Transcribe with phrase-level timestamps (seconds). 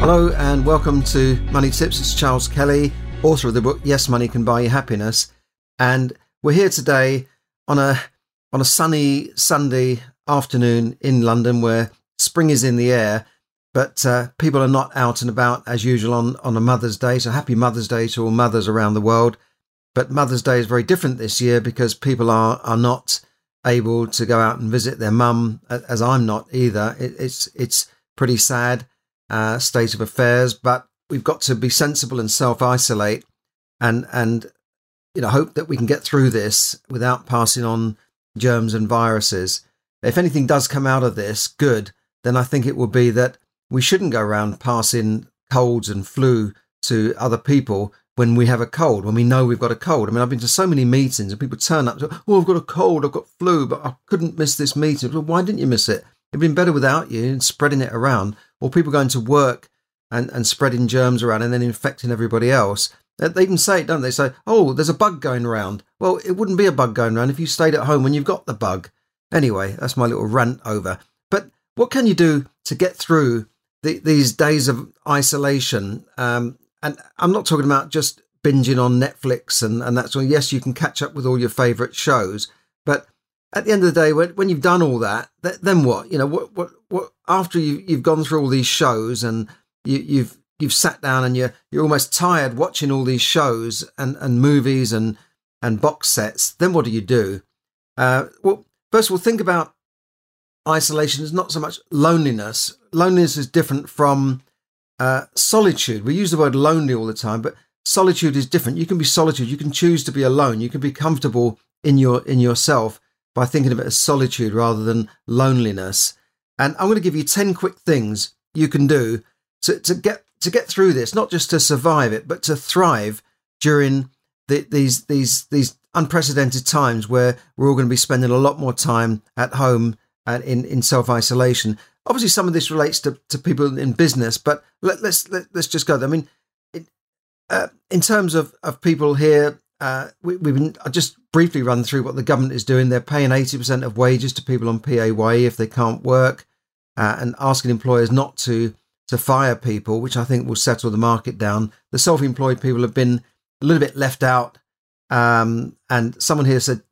[0.00, 1.98] Hello and welcome to Money Tips.
[1.98, 5.32] It's Charles Kelly, author of the book Yes, Money Can Buy You Happiness,
[5.78, 6.12] and
[6.42, 7.26] we're here today
[7.66, 7.98] on a
[8.52, 13.24] on a sunny Sunday afternoon in London where spring is in the air,
[13.72, 17.18] but uh, people are not out and about as usual on on a Mother's Day.
[17.18, 19.38] So happy Mother's Day to all mothers around the world.
[19.94, 23.20] But Mother's Day is very different this year because people are are not
[23.66, 26.94] able to go out and visit their mum, as I'm not either.
[26.98, 28.86] It, it's it's pretty sad
[29.30, 30.54] uh, state of affairs.
[30.54, 33.24] But we've got to be sensible and self isolate,
[33.80, 34.46] and and
[35.14, 37.96] you know hope that we can get through this without passing on
[38.36, 39.64] germs and viruses.
[40.02, 41.92] If anything does come out of this good,
[42.24, 43.38] then I think it will be that
[43.70, 48.66] we shouldn't go around passing colds and flu to other people when we have a
[48.66, 50.08] cold, when we know we've got a cold.
[50.08, 52.46] I mean, I've been to so many meetings and people turn up, say, oh, I've
[52.46, 55.12] got a cold, I've got flu, but I couldn't miss this meeting.
[55.12, 56.04] Well, why didn't you miss it?
[56.34, 59.70] It'd been better without you and spreading it around, or people going to work
[60.10, 62.92] and, and spreading germs around and then infecting everybody else.
[63.18, 64.10] They even say it, don't they?
[64.10, 65.84] Say, oh, there's a bug going around.
[66.00, 68.24] Well, it wouldn't be a bug going around if you stayed at home when you've
[68.24, 68.90] got the bug.
[69.32, 70.98] Anyway, that's my little rant over.
[71.30, 73.46] But what can you do to get through
[73.84, 76.04] the, these days of isolation?
[76.18, 80.22] Um, and I'm not talking about just binging on Netflix and, and that's all.
[80.24, 82.50] Yes, you can catch up with all your favourite shows,
[82.84, 83.06] but
[83.54, 86.10] at the end of the day, when, when you've done all that, th- then what?
[86.10, 89.48] You know, what, what, what, after you, you've gone through all these shows and
[89.84, 94.16] you, you've, you've sat down and you're, you're almost tired watching all these shows and,
[94.16, 95.16] and movies and,
[95.62, 97.42] and box sets, then what do you do?
[97.96, 99.74] Uh, well, first of all, think about
[100.68, 102.76] isolation is not so much loneliness.
[102.92, 104.42] Loneliness is different from
[104.98, 106.04] uh, solitude.
[106.04, 108.78] We use the word lonely all the time, but solitude is different.
[108.78, 109.48] You can be solitude.
[109.48, 110.60] You can choose to be alone.
[110.60, 113.00] You can be comfortable in your in yourself
[113.34, 116.14] by thinking of it as solitude rather than loneliness.
[116.58, 119.22] And I'm going to give you 10 quick things you can do
[119.62, 123.22] to, to get to get through this, not just to survive it, but to thrive
[123.60, 124.10] during
[124.48, 128.58] the, these these these unprecedented times where we're all going to be spending a lot
[128.58, 129.96] more time at home
[130.26, 131.78] and in, in self isolation.
[132.06, 135.48] Obviously, some of this relates to, to people in business, but let, let's let, us
[135.54, 135.96] let us just go.
[135.96, 136.08] There.
[136.08, 136.28] I mean,
[136.74, 136.86] it,
[137.48, 141.82] uh, in terms of, of people here uh, we, have been I just briefly run
[141.82, 142.88] through what the government is doing.
[142.88, 146.46] They're paying 80% of wages to people on PAYE if they can't work,
[146.96, 148.72] uh, and asking employers not to
[149.08, 151.72] to fire people, which I think will settle the market down.
[151.90, 153.20] The self-employed people have been
[153.60, 154.56] a little bit left out.
[155.10, 156.82] Um, and someone here said,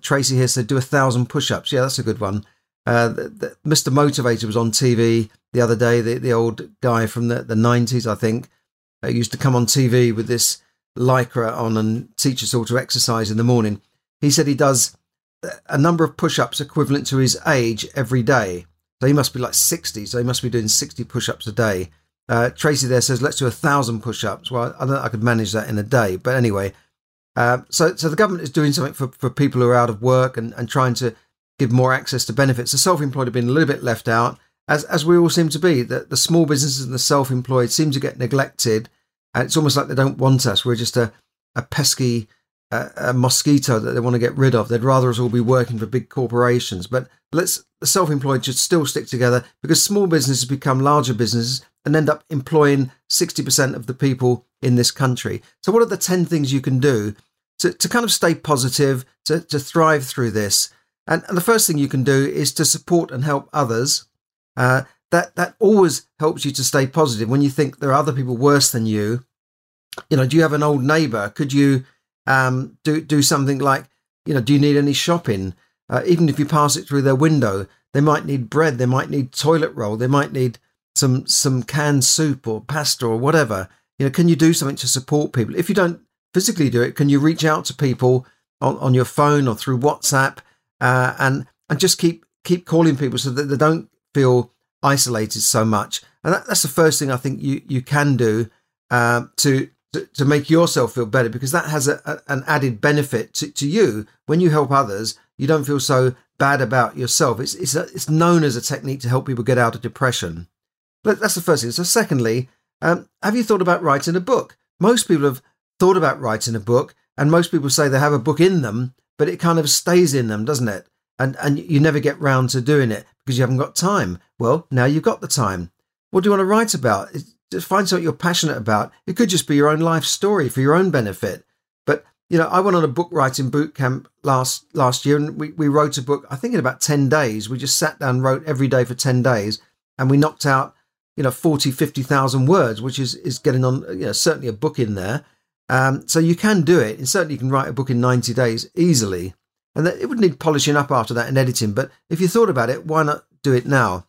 [0.00, 1.70] Tracy here said, do a thousand push-ups.
[1.70, 2.44] Yeah, that's a good one.
[2.86, 3.92] Uh, the, the, Mr.
[3.92, 6.00] Motivator was on TV the other day.
[6.00, 8.48] The, the old guy from the, the 90s, I think,
[9.04, 10.60] uh, used to come on TV with this
[10.98, 13.80] lycra on and teach us all to exercise in the morning.
[14.20, 14.96] He said he does
[15.68, 18.66] a number of push ups equivalent to his age every day.
[19.00, 21.52] So he must be like 60, so he must be doing 60 push ups a
[21.52, 21.90] day.
[22.28, 24.50] Uh, Tracy there says, let's do a thousand push ups.
[24.50, 26.16] Well, I don't know I could manage that in a day.
[26.16, 26.72] But anyway,
[27.34, 30.02] uh, so, so the government is doing something for, for people who are out of
[30.02, 31.14] work and, and trying to
[31.58, 32.72] give more access to benefits.
[32.72, 34.38] The self employed have been a little bit left out,
[34.68, 35.82] as, as we all seem to be.
[35.82, 38.90] The, the small businesses and the self employed seem to get neglected
[39.34, 40.64] and it's almost like they don't want us.
[40.64, 41.12] We're just a,
[41.54, 42.28] a pesky
[42.70, 44.68] uh, a mosquito that they want to get rid of.
[44.68, 46.86] They'd rather us all be working for big corporations.
[46.86, 52.10] But let's self-employed should still stick together because small businesses become larger businesses and end
[52.10, 55.42] up employing 60% of the people in this country.
[55.62, 57.14] So what are the 10 things you can do
[57.58, 60.72] to, to kind of stay positive, to, to thrive through this?
[61.06, 64.04] And, and the first thing you can do is to support and help others.
[64.56, 68.12] Uh, that that always helps you to stay positive when you think there are other
[68.12, 69.24] people worse than you.
[70.08, 71.30] You know, do you have an old neighbour?
[71.30, 71.84] Could you
[72.26, 73.84] um, do do something like,
[74.26, 75.54] you know, do you need any shopping?
[75.88, 79.10] Uh, even if you pass it through their window, they might need bread, they might
[79.10, 80.58] need toilet roll, they might need
[80.94, 83.68] some some canned soup or pasta or whatever.
[83.98, 85.56] You know, can you do something to support people?
[85.56, 86.00] If you don't
[86.32, 88.26] physically do it, can you reach out to people
[88.60, 90.38] on, on your phone or through WhatsApp
[90.80, 94.52] uh, and and just keep keep calling people so that they don't feel
[94.82, 96.02] isolated so much.
[96.24, 98.50] And that, that's the first thing I think you, you can do
[98.90, 102.80] uh, to, to, to make yourself feel better because that has a, a, an added
[102.80, 104.06] benefit to, to you.
[104.26, 107.40] When you help others, you don't feel so bad about yourself.
[107.40, 110.48] It's, it's, a, it's known as a technique to help people get out of depression.
[111.02, 111.72] that's the first thing.
[111.72, 112.48] So, secondly,
[112.82, 114.56] um, have you thought about writing a book?
[114.78, 115.42] Most people have
[115.78, 118.94] thought about writing a book, and most people say they have a book in them,
[119.18, 120.86] but it kind of stays in them, doesn't it?
[121.18, 124.18] And and you never get round to doing it because you haven't got time.
[124.38, 125.70] Well, now you've got the time.
[126.10, 127.14] What do you want to write about?
[127.58, 128.92] Find something you're passionate about.
[129.06, 131.44] It could just be your own life story for your own benefit.
[131.86, 135.38] But you know, I went on a book writing boot camp last last year, and
[135.38, 136.26] we, we wrote a book.
[136.30, 137.48] I think in about ten days.
[137.48, 139.60] We just sat down, wrote every day for ten days,
[139.98, 140.74] and we knocked out
[141.16, 144.78] you know 40, 50,000 words, which is is getting on you know certainly a book
[144.78, 145.24] in there.
[145.68, 148.32] Um, so you can do it, and certainly you can write a book in ninety
[148.32, 149.34] days easily.
[149.74, 151.72] And that, it would need polishing up after that and editing.
[151.72, 154.06] But if you thought about it, why not do it now?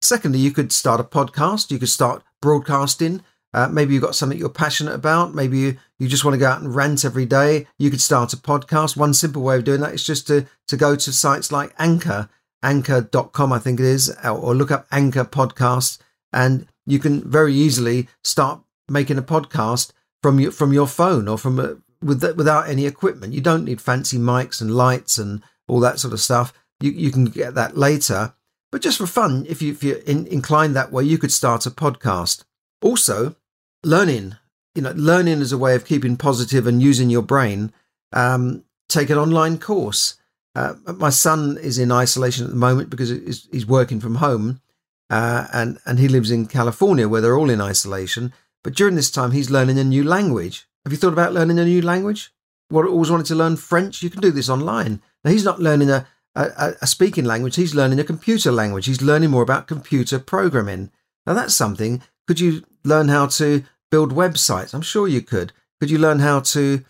[0.00, 1.70] Secondly, you could start a podcast.
[1.70, 3.22] You could start broadcasting.
[3.54, 5.32] Uh, maybe you've got something you're passionate about.
[5.32, 7.68] Maybe you, you just want to go out and rant every day.
[7.78, 8.96] You could start a podcast.
[8.96, 12.28] One simple way of doing that is just to, to go to sites like Anchor,
[12.64, 15.98] anchor.com, I think it is, or look up Anchor Podcasts.
[16.32, 21.38] And you can very easily start making a podcast from your, from your phone or
[21.38, 23.34] from a, with the, without any equipment.
[23.34, 26.52] You don't need fancy mics and lights and all that sort of stuff.
[26.80, 28.34] You, you can get that later.
[28.74, 31.70] But just for fun, if, you, you're in, inclined that way, you could start a
[31.70, 32.42] podcast.
[32.82, 33.36] Also,
[33.84, 34.34] learning.
[34.74, 37.72] You know, learning is a way of keeping positive and using your brain.
[38.12, 40.16] Um, take an online course.
[40.56, 44.60] Uh, my son is in isolation at the moment because he's working from home,
[45.08, 48.32] uh, and and he lives in California where they're all in isolation.
[48.64, 50.66] But during this time, he's learning a new language.
[50.84, 52.32] Have you thought about learning a new language?
[52.70, 54.02] What always wanted to learn French?
[54.02, 55.00] You can do this online.
[55.24, 57.56] Now he's not learning a, a, a speaking language.
[57.56, 58.86] He's learning a computer language.
[58.86, 60.90] He's learning more about computer programming.
[61.26, 62.02] Now that's something.
[62.26, 64.74] Could you learn how to build websites?
[64.74, 65.52] I'm sure you could.
[65.80, 66.84] Could you learn how to,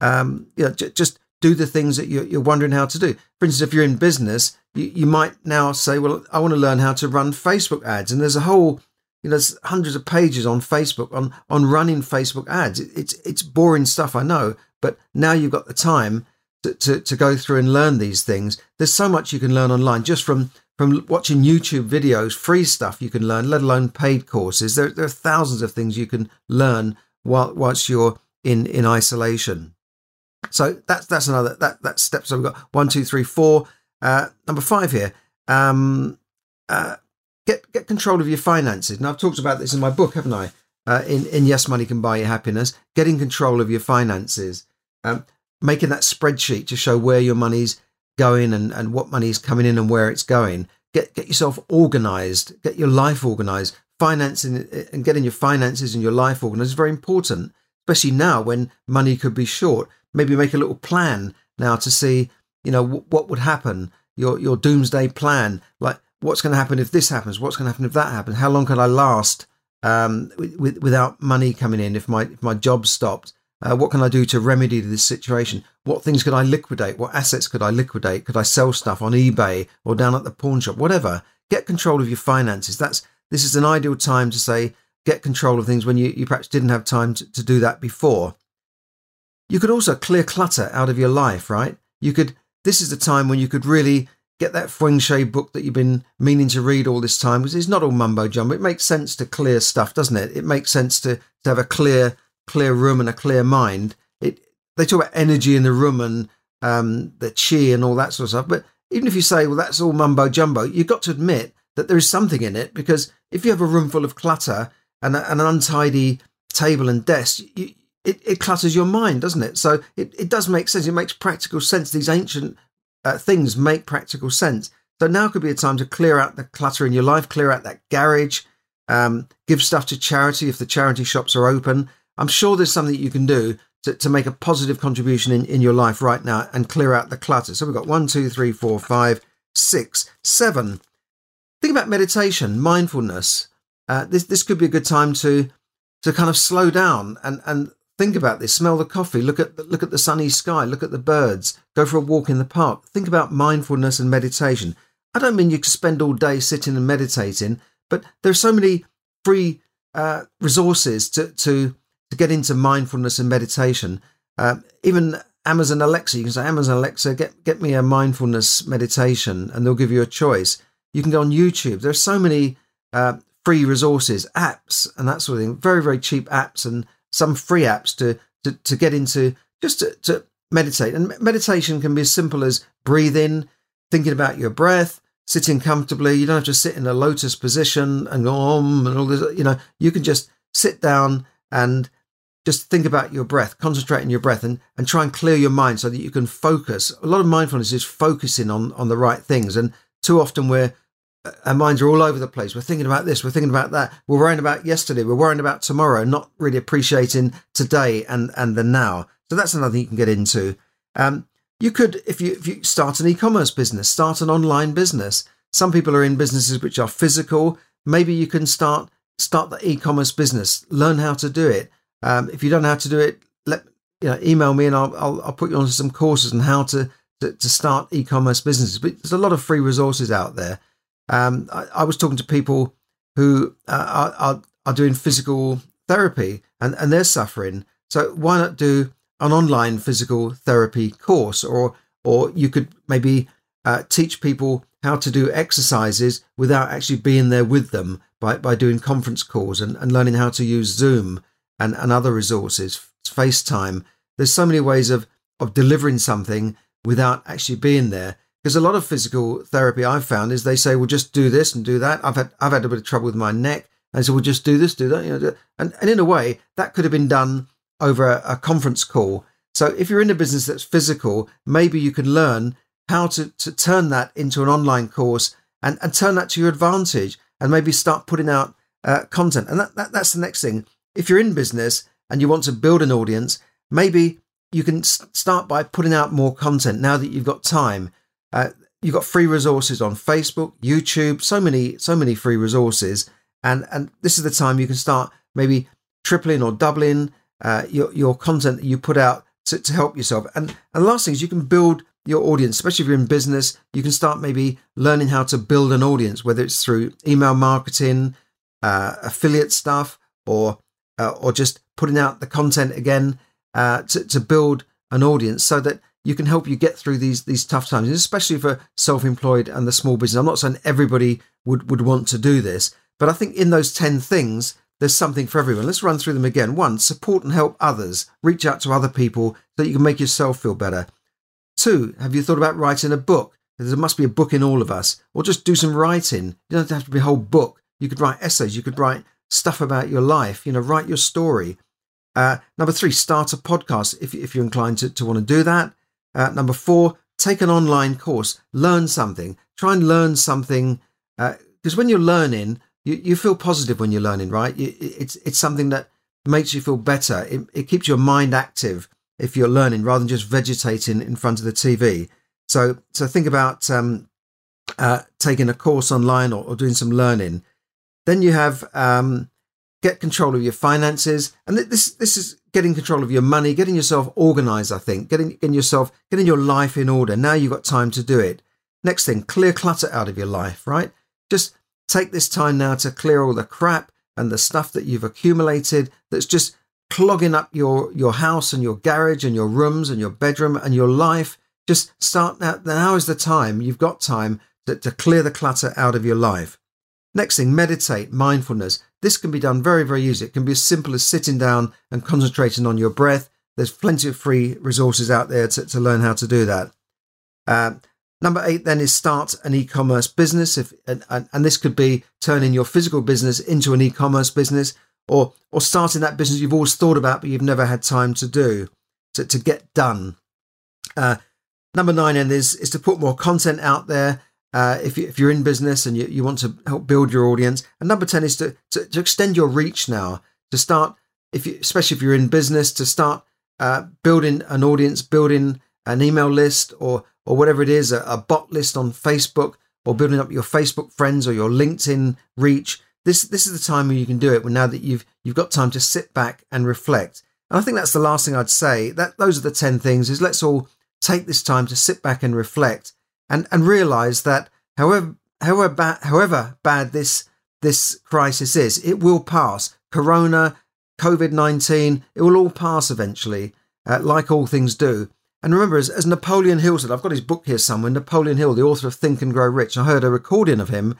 [0.00, 3.14] um, you know, j- just do the things that you're, you're, wondering how to do?
[3.38, 6.60] For instance, if you're in business, you, you might now say, well, I want to
[6.60, 8.10] learn how to run Facebook ads.
[8.10, 8.80] And there's a whole,
[9.22, 12.80] you know, there's hundreds of pages on Facebook on, on running Facebook ads.
[12.80, 16.26] It, it's, it's boring stuff, I know, but now you've got the time
[16.74, 18.60] to, to, go through and learn these things.
[18.78, 23.02] There's so much you can learn online just from from watching YouTube videos, free stuff
[23.02, 24.76] you can learn, let alone paid courses.
[24.76, 29.74] There, there are thousands of things you can learn while whilst you're in in isolation.
[30.50, 32.28] So that's that's another that that steps.
[32.28, 33.66] So we've got one, two, three, four.
[34.00, 35.12] Uh, number five here.
[35.48, 36.18] Um,
[36.68, 36.96] uh,
[37.46, 39.00] get get control of your finances.
[39.00, 40.52] Now I've talked about this in my book, haven't I?
[40.86, 42.72] Uh, in in Yes, Money Can Buy You Happiness.
[42.94, 44.64] Getting control of your finances.
[45.04, 45.26] Um,
[45.60, 47.80] making that spreadsheet to show where your money's
[48.18, 50.68] going and, and what money is coming in and where it's going.
[50.94, 53.76] Get get yourself organized, get your life organized.
[53.98, 57.52] Financing and getting your finances and your life organized is very important,
[57.82, 59.88] especially now when money could be short.
[60.14, 62.30] Maybe make a little plan now to see,
[62.62, 63.90] you know, w- what would happen.
[64.16, 67.72] Your your doomsday plan, like what's going to happen if this happens, what's going to
[67.72, 69.46] happen if that happens, how long can I last
[69.82, 74.02] um, with, without money coming in if my if my job stopped uh, what can
[74.02, 75.64] I do to remedy this situation?
[75.84, 76.98] What things could I liquidate?
[76.98, 78.24] What assets could I liquidate?
[78.24, 80.76] Could I sell stuff on eBay or down at the pawn shop?
[80.76, 81.22] Whatever.
[81.50, 82.78] Get control of your finances.
[82.78, 84.74] That's this is an ideal time to say
[85.04, 87.80] get control of things when you, you perhaps didn't have time to, to do that
[87.80, 88.36] before.
[89.48, 91.76] You could also clear clutter out of your life, right?
[92.00, 94.08] You could this is the time when you could really
[94.38, 97.54] get that feng shui book that you've been meaning to read all this time because
[97.54, 98.54] it's not all mumbo jumbo.
[98.54, 100.36] It makes sense to clear stuff, doesn't it?
[100.36, 102.16] It makes sense to, to have a clear
[102.48, 103.94] clear room and a clear mind.
[104.20, 104.40] It
[104.76, 106.28] they talk about energy in the room and
[106.62, 108.48] um, the chi and all that sort of stuff.
[108.48, 111.88] But even if you say, well, that's all mumbo jumbo, you've got to admit that
[111.88, 114.70] there is something in it because if you have a room full of clutter
[115.02, 116.20] and, a, and an untidy
[116.52, 117.74] table and desk, you,
[118.04, 119.58] it, it, clutters your mind, doesn't it?
[119.58, 120.86] So it, it does make sense.
[120.86, 121.90] It makes practical sense.
[121.90, 122.56] These ancient
[123.04, 124.70] uh, things make practical sense.
[125.00, 127.50] So now could be a time to clear out the clutter in your life, clear
[127.50, 128.42] out that garage,
[128.88, 132.94] um, give stuff to charity if the charity shops are open, I'm sure there's something
[132.94, 136.48] you can do to, to make a positive contribution in, in your life right now
[136.52, 137.54] and clear out the clutter.
[137.54, 139.20] So we've got one, two, three, four, five,
[139.54, 140.80] six, seven.
[141.62, 143.48] Think about meditation, mindfulness.
[143.88, 145.48] Uh, this this could be a good time to
[146.02, 148.54] to kind of slow down and and think about this.
[148.54, 149.22] Smell the coffee.
[149.22, 150.64] Look at look at the sunny sky.
[150.64, 151.58] Look at the birds.
[151.74, 152.84] Go for a walk in the park.
[152.86, 154.76] Think about mindfulness and meditation.
[155.14, 158.52] I don't mean you can spend all day sitting and meditating, but there are so
[158.52, 158.84] many
[159.24, 159.60] free
[159.94, 161.74] uh, resources to to
[162.10, 164.00] to get into mindfulness and meditation.
[164.36, 169.50] Uh, even Amazon Alexa, you can say, Amazon Alexa, get, get me a mindfulness meditation,
[169.52, 170.62] and they'll give you a choice.
[170.92, 171.80] You can go on YouTube.
[171.80, 172.56] There are so many
[172.92, 175.56] uh, free resources, apps, and that sort of thing.
[175.56, 179.94] Very, very cheap apps and some free apps to, to, to get into just to,
[180.02, 180.94] to meditate.
[180.94, 183.48] And meditation can be as simple as breathing,
[183.90, 186.14] thinking about your breath, sitting comfortably.
[186.14, 189.36] You don't have to sit in a lotus position and go om and all this.
[189.36, 191.88] You know, you can just sit down and
[192.48, 195.50] just think about your breath, concentrate on your breath and, and try and clear your
[195.50, 196.90] mind so that you can focus.
[197.02, 199.54] A lot of mindfulness is focusing on, on the right things.
[199.54, 200.72] And too often we're,
[201.44, 202.54] our minds are all over the place.
[202.54, 203.92] We're thinking about this, we're thinking about that.
[204.06, 208.64] We're worrying about yesterday, we're worrying about tomorrow, not really appreciating today and, and the
[208.64, 209.08] now.
[209.28, 210.56] So that's another thing you can get into.
[210.96, 211.28] Um,
[211.60, 215.28] you could, if you if you start an e-commerce business, start an online business.
[215.52, 217.58] Some people are in businesses which are physical.
[217.84, 218.88] Maybe you can start
[219.18, 220.64] start the e-commerce business.
[220.70, 221.70] Learn how to do it.
[222.02, 223.64] Um, if you don't know how to do it, let
[224.00, 226.62] you know, email me and I'll, I'll, I'll put you onto some courses on how
[226.64, 226.90] to,
[227.20, 228.78] to, to start e-commerce businesses.
[228.78, 230.60] But there's a lot of free resources out there.
[231.08, 232.74] Um, I, I, was talking to people
[233.16, 237.64] who uh, are, are, are doing physical therapy and, and they're suffering.
[237.90, 241.74] So why not do an online physical therapy course, or
[242.04, 243.28] or you could maybe
[243.64, 248.54] uh, teach people how to do exercises without actually being there with them by, by
[248.54, 251.22] doing conference calls and, and learning how to use Zoom
[251.58, 253.84] and, and other resources, FaceTime.
[254.16, 255.06] There's so many ways of,
[255.40, 258.16] of delivering something without actually being there.
[258.42, 261.54] Because a lot of physical therapy I've found is they say, well, just do this
[261.54, 262.04] and do that.
[262.04, 263.68] I've had, I've had a bit of trouble with my neck.
[263.92, 265.04] And so we'll just do this, do that.
[265.04, 267.48] You know, and, and in a way, that could have been done
[267.80, 269.24] over a, a conference call.
[269.54, 272.56] So if you're in a business that's physical, maybe you can learn
[272.88, 276.48] how to, to turn that into an online course and, and turn that to your
[276.48, 279.48] advantage and maybe start putting out uh, content.
[279.48, 280.64] And that, that, that's the next thing.
[280.98, 283.38] If you're in business and you want to build an audience,
[283.70, 284.18] maybe
[284.50, 287.92] you can start by putting out more content now that you've got time.
[288.32, 288.50] Uh,
[288.82, 293.08] you've got free resources on Facebook, YouTube, so many, so many free resources.
[293.44, 295.68] And, and this is the time you can start maybe
[296.02, 297.12] tripling or doubling
[297.42, 300.26] uh, your, your content that you put out to, to help yourself.
[300.34, 303.56] And, and last thing is you can build your audience, especially if you're in business,
[303.72, 308.16] you can start maybe learning how to build an audience, whether it's through email marketing,
[308.64, 310.58] uh, affiliate stuff, or
[310.98, 313.18] uh, or just putting out the content again
[313.54, 317.24] uh, to, to build an audience so that you can help you get through these
[317.24, 320.18] these tough times, especially for self-employed and the small business.
[320.18, 323.74] I'm not saying everybody would would want to do this, but I think in those
[323.74, 325.66] ten things, there's something for everyone.
[325.66, 326.54] Let's run through them again.
[326.54, 328.10] One, support and help others.
[328.22, 330.86] Reach out to other people so that you can make yourself feel better.
[331.56, 333.36] Two, have you thought about writing a book?
[333.58, 335.02] There must be a book in all of us.
[335.12, 336.36] Or just do some writing.
[336.48, 337.60] You don't have to be a whole book.
[337.80, 338.56] You could write essays.
[338.56, 340.46] You could write stuff about your life.
[340.46, 341.58] You know, write your story.
[342.14, 345.42] Uh, number three, start a podcast if, if you're inclined to, to want to do
[345.42, 345.72] that.
[346.14, 348.40] Uh, number four, take an online course.
[348.52, 349.36] Learn something.
[349.56, 350.80] Try and learn something.
[351.16, 354.56] Because uh, when you're learning, you, you feel positive when you're learning, right?
[354.56, 355.90] You, it's, it's something that
[356.26, 357.26] makes you feel better.
[357.30, 361.38] It, it keeps your mind active if you're learning rather than just vegetating in front
[361.38, 362.08] of the TV.
[362.48, 364.08] So, so think about um,
[364.78, 367.42] uh, taking a course online or, or, doing some learning.
[368.08, 369.28] Then you have um,
[369.82, 373.74] get control of your finances, and this this is getting control of your money, getting
[373.74, 374.72] yourself organized.
[374.72, 377.16] I think getting getting yourself getting your life in order.
[377.16, 378.40] Now you've got time to do it.
[378.82, 380.66] Next thing, clear clutter out of your life.
[380.66, 380.90] Right,
[381.28, 381.54] just
[381.86, 385.90] take this time now to clear all the crap and the stuff that you've accumulated
[386.10, 386.56] that's just
[386.88, 390.74] clogging up your, your house and your garage and your rooms and your bedroom and
[390.74, 391.36] your life.
[391.66, 392.58] Just start now.
[392.64, 393.60] Now is the time.
[393.60, 396.57] You've got time to, to clear the clutter out of your life.
[397.18, 398.80] Next thing, meditate, mindfulness.
[399.02, 400.26] This can be done very, very easy.
[400.26, 403.28] It can be as simple as sitting down and concentrating on your breath.
[403.56, 406.70] There's plenty of free resources out there to, to learn how to do that.
[407.44, 407.72] Uh,
[408.22, 410.56] number eight then is start an e-commerce business.
[410.56, 414.74] If and, and, and this could be turning your physical business into an e-commerce business
[415.08, 418.28] or or starting that business you've always thought about but you've never had time to
[418.28, 418.68] do
[419.14, 420.14] to, to get done.
[420.96, 421.16] Uh,
[421.74, 424.20] number nine then is is to put more content out there.
[424.52, 427.66] Uh, if, you, you're in business and you, you want to help build your audience,
[427.80, 430.22] and number ten is to, to, to extend your reach now.
[430.50, 430.96] To start,
[431.32, 433.22] if you, especially if you're in business, to start
[433.60, 438.16] uh, building an audience, building an email list, or or whatever it is, a, a
[438.16, 443.22] bot list on Facebook, or building up your Facebook friends or your LinkedIn reach this
[443.22, 444.44] this is the time when you can do it.
[444.44, 447.22] When now that you've you've got time to sit back and reflect.
[447.50, 448.90] And I think that's the last thing I'd say.
[448.90, 450.10] That those are the ten things.
[450.10, 450.68] Is let's all
[451.00, 452.92] take this time to sit back and reflect
[453.28, 457.28] and and realize that however however bad however bad this
[457.62, 459.76] this crisis is, it will pass.
[459.90, 460.56] Corona,
[461.00, 463.54] COVID nineteen, it will all pass eventually,
[463.86, 465.10] uh, like all things do.
[465.42, 467.90] And remember, as, as Napoleon Hill said, I've got his book here somewhere.
[467.90, 469.76] Napoleon Hill, the author of Think and Grow Rich.
[469.76, 470.96] I heard a recording of him,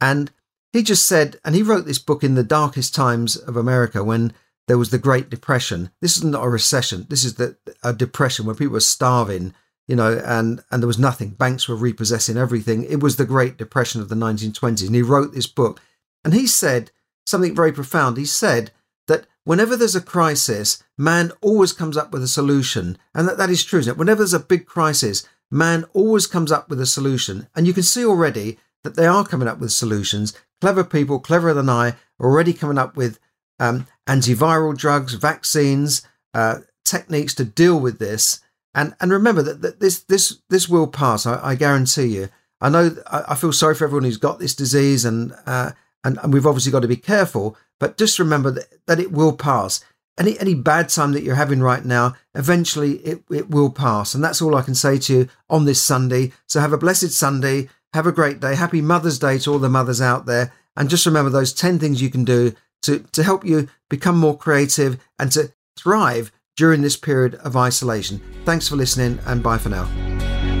[0.00, 0.32] and
[0.72, 4.32] he just said, and he wrote this book in the darkest times of America when
[4.66, 5.90] there was the Great Depression.
[6.00, 7.06] This is not a recession.
[7.08, 9.54] This is the, a depression where people were starving
[9.88, 11.30] you know, and, and there was nothing.
[11.30, 12.84] Banks were repossessing everything.
[12.84, 14.86] It was the Great Depression of the 1920s.
[14.86, 15.80] And he wrote this book.
[16.24, 16.90] And he said
[17.26, 18.18] something very profound.
[18.18, 18.70] He said
[19.06, 22.98] that whenever there's a crisis, man always comes up with a solution.
[23.14, 23.98] And that, that is true, isn't it?
[23.98, 27.48] Whenever there's a big crisis, man always comes up with a solution.
[27.56, 30.34] And you can see already that they are coming up with solutions.
[30.60, 33.18] Clever people, cleverer than I, already coming up with
[33.58, 36.02] um, antiviral drugs, vaccines,
[36.34, 38.40] uh, techniques to deal with this.
[38.74, 41.26] And and remember that, that this this this will pass.
[41.26, 42.28] I, I guarantee you.
[42.60, 42.96] I know.
[43.06, 45.72] I, I, feel sorry for everyone who's got this disease, and, uh,
[46.04, 47.56] and and we've obviously got to be careful.
[47.80, 49.84] But just remember that, that it will pass.
[50.18, 54.14] Any any bad time that you're having right now, eventually it, it will pass.
[54.14, 56.32] And that's all I can say to you on this Sunday.
[56.46, 57.68] So have a blessed Sunday.
[57.94, 58.54] Have a great day.
[58.54, 60.52] Happy Mother's Day to all the mothers out there.
[60.76, 64.36] And just remember those 10 things you can do to, to help you become more
[64.36, 68.20] creative and to thrive during this period of isolation.
[68.44, 69.84] Thanks for listening and bye for now.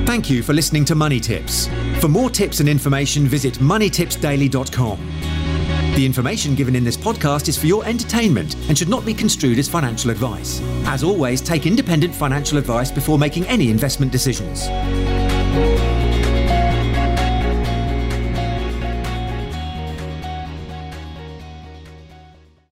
[0.06, 1.68] Thank you for listening to Money Tips.
[2.00, 4.98] For more tips and information, visit moneytipsdaily.com.
[5.96, 9.58] The information given in this podcast is for your entertainment and should not be construed
[9.58, 10.60] as financial advice.
[10.86, 14.68] As always, take independent financial advice before making any investment decisions.